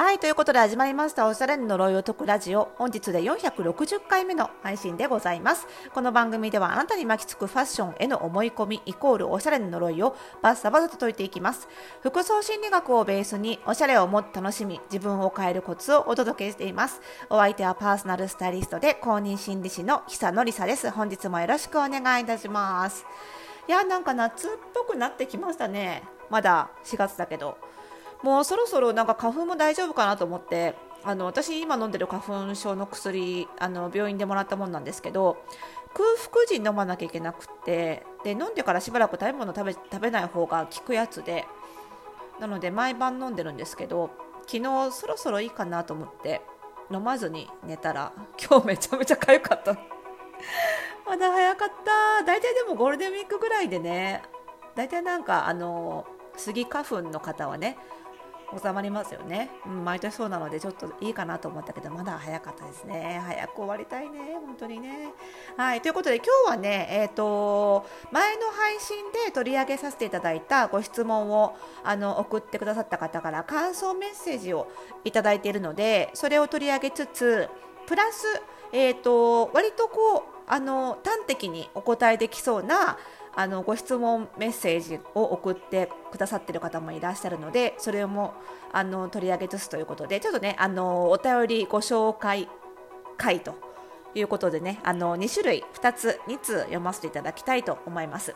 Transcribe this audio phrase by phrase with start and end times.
[0.00, 2.72] はい、ということで始まりましたおしゃれの呪いを解くラジオ。
[2.76, 5.66] 本日で460回目の配信でございます。
[5.92, 11.68] この番組ではあなたに巻きつくファッションへの思い込みイコールおしゃれの呪いをバッサバサと解いていきます。
[12.00, 17.02] 服装心理学をベースにおしゃれをもっと楽しみ、自分を変えるコツをお届けしています。
[17.28, 20.90] お相手はパーソナルスタイリストで公認心理師の久野里沙です。
[20.90, 23.04] 本日もよろしくお願いいたします。
[23.68, 26.04] いや、なんか夏っぽくなってきましたね。
[26.30, 27.58] まだ4月だけど。
[28.22, 35.38] もうそろそろなんか花粉も大丈夫かなと思ってあの私今飲んでる花粉症の薬あの病院でもらったもんなんですけど
[35.94, 41.46] 空腹時に飲まなきゃいけなくてで飲んでからしばらく食べ物食べ食べない方が効くやつで
[42.38, 44.10] なので毎晩飲んでるんですけど
[44.46, 46.42] 昨日そろそろいいかなと思って
[46.92, 49.76] 飲まずに寝たら今日めちゃめちゃ痒かった。
[51.06, 52.24] まだ早かった。
[52.24, 54.22] 大体でもゴールデンウィークぐらいでね
[54.74, 57.78] 大体なんかあのスギ花粉の方はね
[58.58, 63.20] 収まりますよね、うん、毎年そうなのでちょっといいかなと思ったけどまだ早かったですね。
[63.24, 65.12] 早く終わりたいね本当にね。
[65.56, 74.68] はいということで今日はねえっ、ー、と前の配信で取り上げさせていただいたご質問をあの送ってくださった方から感想メッセージを
[75.04, 77.48] いただいているのでそれを取り上げつつ
[77.86, 78.26] プラス
[78.72, 82.98] えっ、ー、と割とこうあの端的にお答えできそうな
[83.34, 88.34] あのご質問メッセージを送ってくださっている方もいらっしゃるのでそれも
[88.72, 92.48] あの取り上げつつということでちょっとねあのお便りご紹介
[93.16, 93.69] 会と
[94.14, 98.34] いうことでねあの2種類2つ2通読ませていただきたいと思います。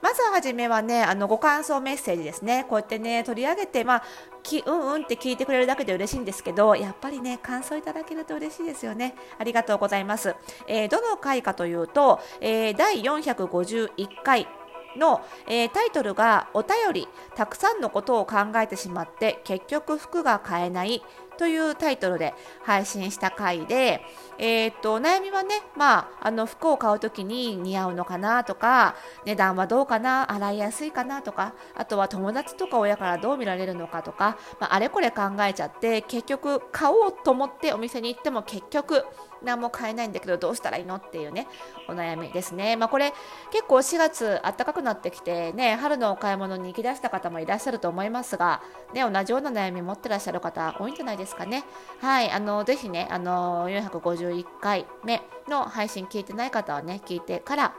[0.00, 2.66] まずはじめはねあのご感想メッセージですね。
[2.68, 4.02] こうやってね取り上げてまあ
[4.42, 9.14] きうんうんって聞いてくれるだけで嬉しいんですけどやっぱりね感想いただけると嬉しいですよね。
[9.38, 10.34] ありがとうございます、
[10.66, 14.48] えー、どの回かというと、えー、第451回
[14.96, 21.02] の、えー、タイトルがお便りたくさんのことを考えてしまって結局服が買えない
[21.42, 24.00] というタイトルで配信した回で、
[24.38, 28.94] えー、っと悩みはね、まあ、あの服を買う時に似合うのかなとか
[29.26, 39.04] 値段はどうかな洗いやすいかなとかあとは友達とか親からどう見られるのかとか、まあ、あれこれ考えちゃって結局買おうと思ってお店に行っても結局
[39.44, 40.96] 何も買えないんだけどどうしたらいいの？
[40.96, 41.48] っていうね
[41.88, 42.76] お悩みですね。
[42.76, 43.12] まあ、これ
[43.50, 48.62] 結構4月暖かくなってきてね春のお買い物に行き出した方もいらっしゃると思いますが、
[48.94, 51.64] ね、同じような悩み持ってらっしゃる方多いんじゃないですかね。
[52.00, 57.74] はい、あのぜひねあの451回目の配信聞いてない方はね聞いてから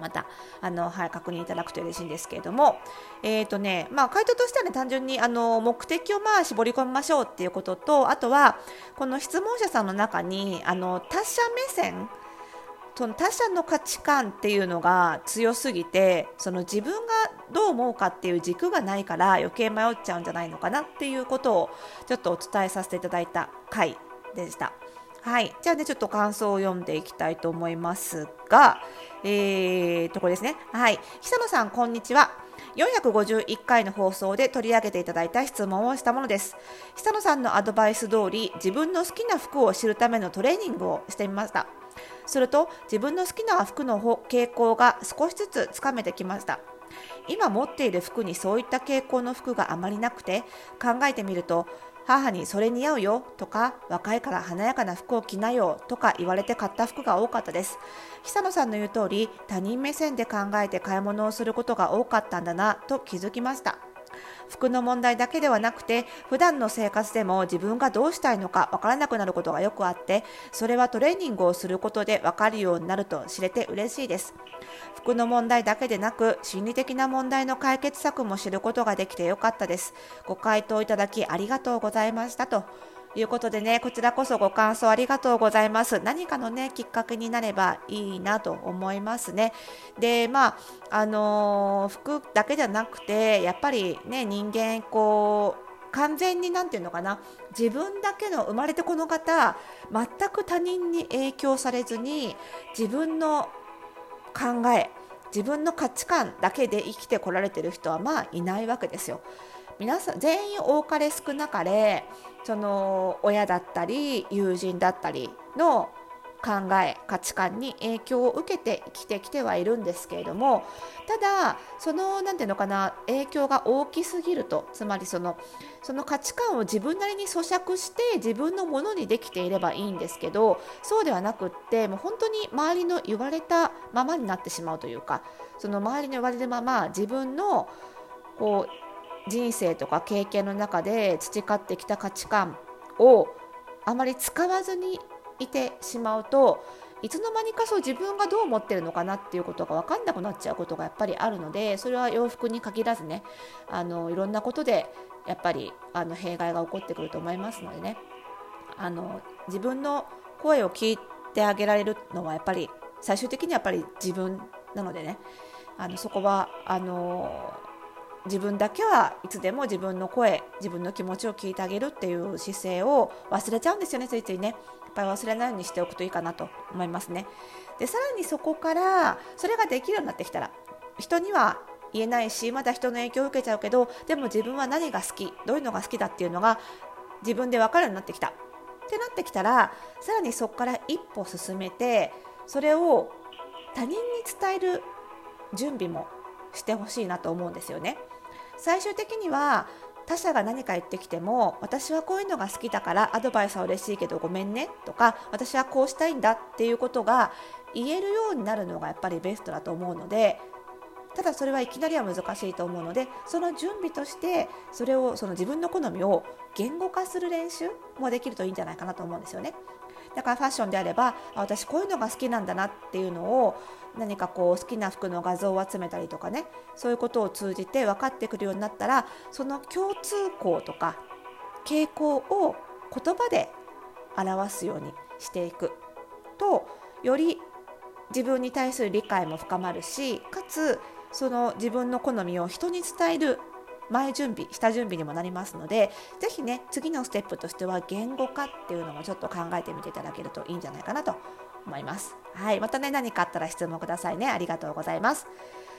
[0.00, 0.26] また
[0.60, 2.78] あの、はい、確認いただくと嬉しいんですけれども、
[3.22, 8.58] えーとねまあ、回答としては、ね、単純にあの目的をまあ絞り込みましょうっていうこととあとは
[8.96, 12.08] この質問者さんの中にあの他者目線
[12.94, 17.12] その他者の価値観っていうのが強すぎてその自分が
[17.52, 21.70] どう思うかっていう軸がないから余計迷っちゃうんじゃないのかなっていうことを
[22.06, 23.96] ちょっとお伝えさせていただいた回
[24.34, 24.81] でした。
[25.22, 28.82] はい、じゃあねちょっと感想を読んでいきたいと思いますが、
[29.22, 30.56] えー、ところですね。
[30.72, 32.32] はい、久野さんこんにちは。
[32.74, 36.56] 451回の放送で取り上げていただいた質問をしたものです。
[36.96, 41.68] 久野さんのアドバイス通り自分の好きな服を知るためのトレーニングをしてみました。
[42.26, 46.58] すると自分の好きな服の傾向が少しずつつかめてきました。
[47.28, 50.42] 今持っている服にそういった傾向の服があまりなくて
[50.80, 51.66] 考えてみると
[52.06, 57.78] 母にそれ似合うよとか若いから華やかな服を着なよとか言われて買った服が多かったです。
[58.22, 63.78] 久野さんの言う通り他人目線で考えて買い物をすることが多かったんだなと気づきました。
[64.52, 74.34] 服の問題だけではなくて普段の生活でも自分がどうしたいのかわからなくなることがよくあってそれはトレーニングをすることでわかるようになると知れて嬉しいです。
[74.96, 79.94] 服の問題だけでなく心理的な問題の解決策も知ることができてよかったです。
[80.26, 82.64] ご回答いただきありがとうございましたと。
[83.14, 86.00] いうことでね、こちらこそご感想ありがとうございます。
[86.00, 89.52] 何かのね、きっかけになればいいなと思いますね。
[89.98, 90.56] で、まあ、
[90.90, 97.20] あのー、服だけじゃなくて、やっぱりね、人間、こう、完全に何て言うのかな
[97.56, 99.56] 自分だけの生まれてこの方
[99.92, 102.34] 全く他人に影響されずに
[102.76, 103.50] 自分の
[104.34, 104.90] 考え
[105.34, 109.20] 自分の価値観だけで生きてこられてる人はまあいないわけですよ。
[109.82, 112.04] 皆さん全員多かれ少なかれ
[112.44, 115.90] その親だったり友人だったりの
[116.40, 120.62] 考え価値観に影響を受けてきてきてはいるんですけれども
[121.08, 125.36] ただその何ていうのかな影響が大きすぎるとつまりその
[125.82, 135.24] その価値観を自分なりに咀嚼して自分のものにできていればいいんですけどそうではなくってもう本当に周りの言われたままになってしまうというか
[135.58, 137.68] その周りの言われるまま自分の
[138.38, 138.81] こう
[139.28, 142.56] 人生とか経験の中で培ってきた価値観
[142.98, 143.26] を
[143.84, 144.98] あまり使わずに
[145.38, 146.64] いてしまうと
[147.02, 153.24] いつの間にかそう自分がどう思ってるのかなっていうことが分かんなくなっちゃうことがやっぱりあるのでそれは洋服に限らずね
[153.68, 154.86] あのいろんなことで
[155.26, 157.96] やっぱりあの弊害が起こってくると思いますのでね
[158.76, 160.06] あの自分の
[160.40, 160.98] 声を聞い
[161.34, 162.70] てあげられるのはやっぱり
[163.00, 164.40] 最終的にはやっぱり自分
[164.74, 165.18] なのでね
[165.78, 167.52] あのそこはあの
[168.26, 174.48] 自分だけはいつでも自分の声自分の気持ちを聞いてあげるっていう姿勢を忘れちゃうんですよねついついね。
[174.48, 174.56] やっ
[174.94, 177.26] ぱり忘れないようにしておくといいかなと思いますね。
[177.78, 180.50] でさらにそこからそれができるようになってきたら
[180.98, 181.58] 人には
[181.92, 186.58] 言えないしまだ人の影響を受けちゃうけどでも自分は何が好きどういうのが好きだっていうのが
[187.22, 188.28] 自分で分かるようになってきた。
[188.28, 188.32] っ
[188.92, 192.12] てなってきたらさらにそこから一歩進めて
[192.46, 193.10] それを
[193.74, 193.96] 他人に
[194.40, 194.82] 伝える
[195.54, 196.06] 準備も
[196.52, 197.96] してほしいなと思うんですよね。
[198.62, 199.66] 最終的には
[200.06, 207.32] 他者が何か言ってきても私はこういうのが好きだからアドバイスは嬉しいけどごめんねとか私はこうしたいんだっていうことが
[207.74, 210.38] 言えるようになるのがやっぱりベストだと思うので
[211.16, 216.24] ただそれはいきなりは難しいと思うのでその準備としてそれをその自分の好みを
[216.54, 217.68] 言語化する練習
[217.98, 219.54] もできるといいんじゃないかなと思うんですよね。
[220.14, 223.56] だからファッションであれば私こういうのが好きなんだなっていうのを
[223.98, 226.44] 何かこう好きな服の画像を集めたりとかね
[226.76, 230.96] そういうことを通じて分かってくるようになったらその共通項とか
[231.66, 232.56] 傾向を
[232.94, 233.48] 言葉で
[234.16, 235.72] 表すようにしていく。
[236.38, 236.66] と
[237.02, 237.38] より
[238.10, 240.80] 自分に対する理解も深まるしかつ
[241.12, 243.38] その自分の好みを人に伝える
[243.92, 251.14] 前準備下準備にもなりますので是非ね次のステップとしては言語化っていうのもちょっと考えてみていただけるといいんじゃないかなと
[251.66, 252.16] 思います。
[252.34, 254.28] はい、またね何かあったら質問くださいね。
[254.28, 255.26] ありがとうございます。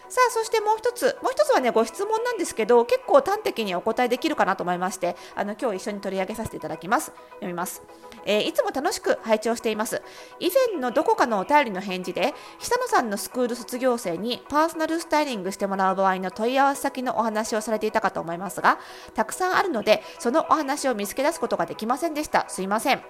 [0.09, 7.11] さあそしてもう一つもう一つはねご質問なんですけど結構端的にお答えできるかなと思いましてあの今日一緒に取り上げさせていただきます。
[7.33, 7.81] 読みます、
[8.25, 10.01] えー、いつも楽しく拝聴しています。
[10.39, 18.79] 以前のどこかのお便りの返事で久野さんのスクール卒業生にパーソナルスタイリングしてもらう場合の問い合わせ先のお話をされていたかと思いますが
[19.13, 22.45] たくさんあるのでそのお話を見つけ出すことができませんでした。
[22.49, 23.01] すいません。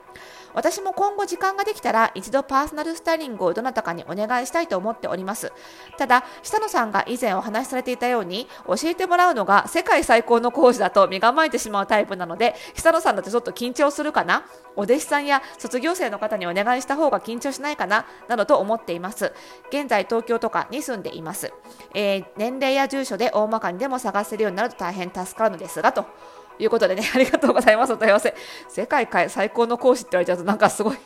[0.54, 5.52] 私も今後時間ができたら一度パーソナルスタイリングをどなたかにお願いしたいと思っております。
[5.98, 14.44] ただ、久野さんさんが以前お話しされていたように、教えてもらうのが世界最高の講師だと身構えてしまうタイプなので、久野さんだとちょっと緊張するかな？
[14.76, 18.06] お弟子さんや卒業生の方にお願いした方が緊張しないかな？
[18.28, 19.34] などと思っています。
[19.70, 21.54] 現在東京とかに住んでいます。
[21.94, 26.06] えー、年齢や住所で大まかにでも探せるようになると大変助かるのですが、と
[26.60, 27.94] いうことでね、 ありがとうございます。
[27.94, 28.36] お問い合わせ。
[28.68, 30.98] 世界最高の講師って言われちゃうと、なんかすごい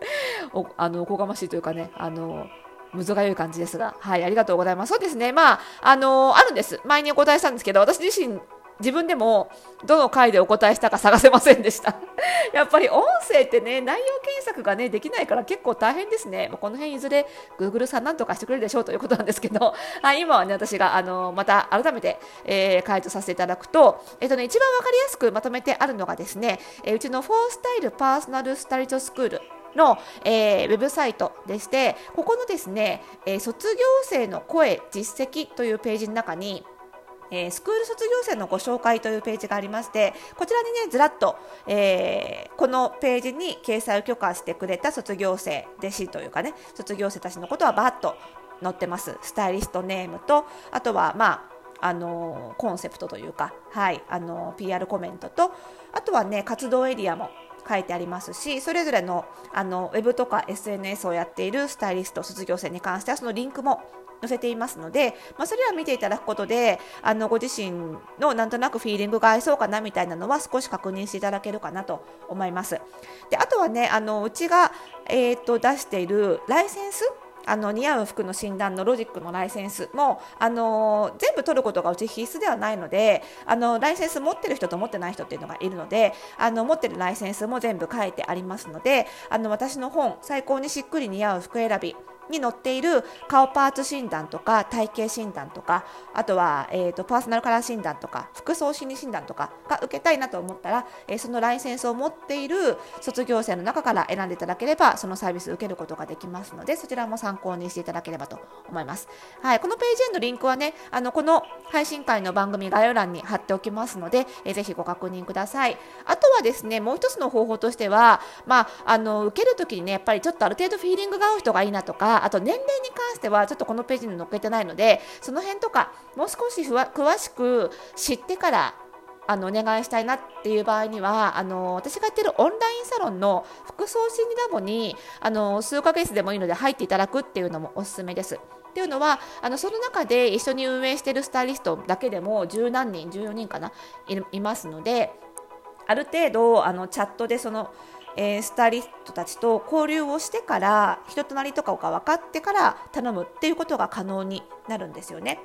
[0.52, 2.46] お、あの、おこがましいというかね、あの、
[2.92, 4.90] むずがゆい感じですが、はい、ありがとうございます。
[4.90, 6.80] そうですね、まあ、あのあるんです。
[6.84, 8.40] 前にお答えしたんですけど、私自身
[8.80, 9.50] 自分でも
[9.86, 11.96] どの回でお答えしたか探せませんでした。
[12.52, 16.50] やっぱり音声ってね、内容検索がね、できないから結構大変ですね。
[16.60, 17.26] この辺いずれ
[17.58, 29.40] Google さんなんとかしてくれるでしょうということなんですけど、 はい、今はね、私があのまた改めて、えー、回答させていただくと、えっ、とね、一番わかりやすくまとめてあるのがですね、えー、うちのフォースタイルパーソナルスタリトスクール
[29.76, 36.64] の、えー、ウェブサイトでして、ここのですね、えー、卒業生の声実績というページの中に、
[37.30, 48.16] えー、スクール卒業生のご紹介というページがありましてこちらにねずらっと、えー、このページに掲載を許可してくれた卒業生弟子というかね卒業生たちのことはバーッと
[48.62, 49.18] 載ってます。
[49.20, 51.56] スタイリストネームとあとはまあ
[51.88, 55.52] あのコンセプトというか、はい、あの PR コメントと
[55.92, 57.28] あとはね活動エリアも
[57.68, 63.82] 書いてありますしそれぞれのあのウェブとか SNS をやっているスタイリスト卒業生に関してはそのリンクも
[64.20, 72.80] 載せていますので、まあ、それは見ていただくことであのご自身のなんとなくフィーリングが合いそうかなみたいなのは少し確認していただけるかなと思います。
[73.30, 74.72] であとはねあのうちが、
[75.08, 77.10] えーと、出しているライセンス
[77.46, 91.96] あの似合う服の診断のロジックのライセンスもあの全部取ることがうち必須ではないのであのライセンス持ってる人と持ってない人っていうのがいるのであの持ってるライセンスも全部書いてありますのであの私の本最高にしっくり似合う服選び
[92.30, 109.08] に載っている顔パーツ診断とか体型診断とかあとは、えーと、パーソナルカラー診断とか服装心理診断とかが受けたいなと思ったら、えー、そのライセンスを持っている卒業生の中から選んでいただければそのサービス受けることができますのでそちらも参考にしていただければと思います。
[109.42, 115.76] はい、このページへのリンクはねあのこの配信会の番組概要欄に貼っておきますので、えー、ぜひご確認ください。
[116.04, 128.74] あとはですねもう一つの方法としては、まあ、あの受けるときにねやっぱりちょっとある程度フィーリングが合う人がいいなとかあと年齢に関してはちょっとこのページに載っけてないのでその辺とかもう少し詳しく知ってから
[129.28, 138.36] あのお願いしたいなっていう場合にはあの私がやってるオンラインサロンの服装心理ラボにあの数ヶ月でもいいので入っていただくっていうのもおすすめです。
[138.36, 143.72] っていうのはあのその中で一緒に運営しているスタイリストだけでも十何人14人かな
[144.32, 145.12] いますので
[145.86, 147.72] ある程度あのチャットでその
[148.16, 155.38] えー、スタイリストたちと交流をしてから人となりとかが分かってから頼むっていうことが可能になるんですよね。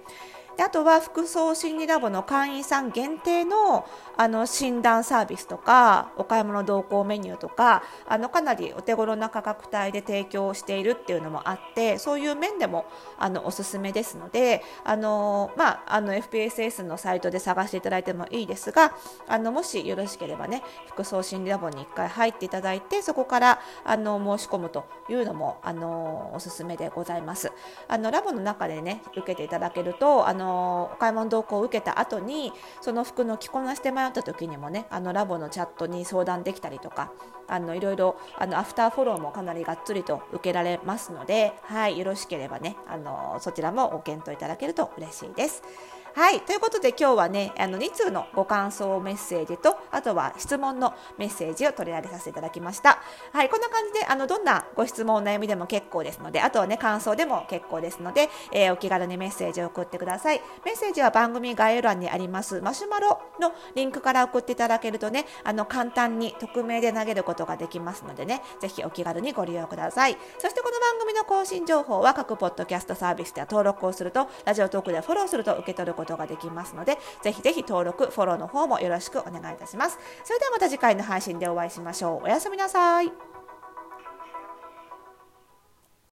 [0.58, 3.86] であとは服装心理ラボの会員さん限定の
[4.17, 12.86] あの診断サービスとかお買い物同行メニューとかあのかなりお手頃な価格帯で提供しているっていうのもあってそういう面でも
[13.17, 18.93] あのおすすめですのであの、まあ、あの FPSS のサイトで探していただいてもいいですが
[19.27, 27.51] あのもしよろしければね服装心理ラボに1回入っていただいてそこからあの申し込むというのもあのおすすめでございます。
[27.88, 37.12] あのラボの中でね受けていただけるとあののお買い物同行を受けた後にその服の着こなして迷った時にもねあのラボのチャットに相談できたりとか
[37.48, 45.62] あのいろいろあのアフターフォローもかなりがっつりと受けられますので、はい、よろしければねあのそちらもご検討いただけると嬉しいです。
[46.13, 53.01] はい、ということで今日はね、あの2通のご感想メッセージと、あとは質問のメッセージを取り上げさせていただきました。
[53.32, 60.41] はい、こんな感じで、あの、どんなご質問、お悩みでも結構ですので、あとはね、感想でも結構ですので、えー、お気軽にメッセージを送ってください。
[60.65, 70.18] メッセージは番組概要欄にありますマシュマロのリンクから送っていただけるとね、あの、簡単に匿名で投げることができますのでね、ぜひお気軽にご利用ください。
[70.39, 80.00] そしてこの番組の更新情報は各ポッドキャストサービスでは登録をすると、ラジオトークでフォローすると受け取ることことができます、ので、ぜひぜひ登録、フォローの方もよろしくお願いいたします。
[80.24, 82.25] それではまた次回の配信でお会いしましょう。
[82.25, 83.40] おやすみなさい。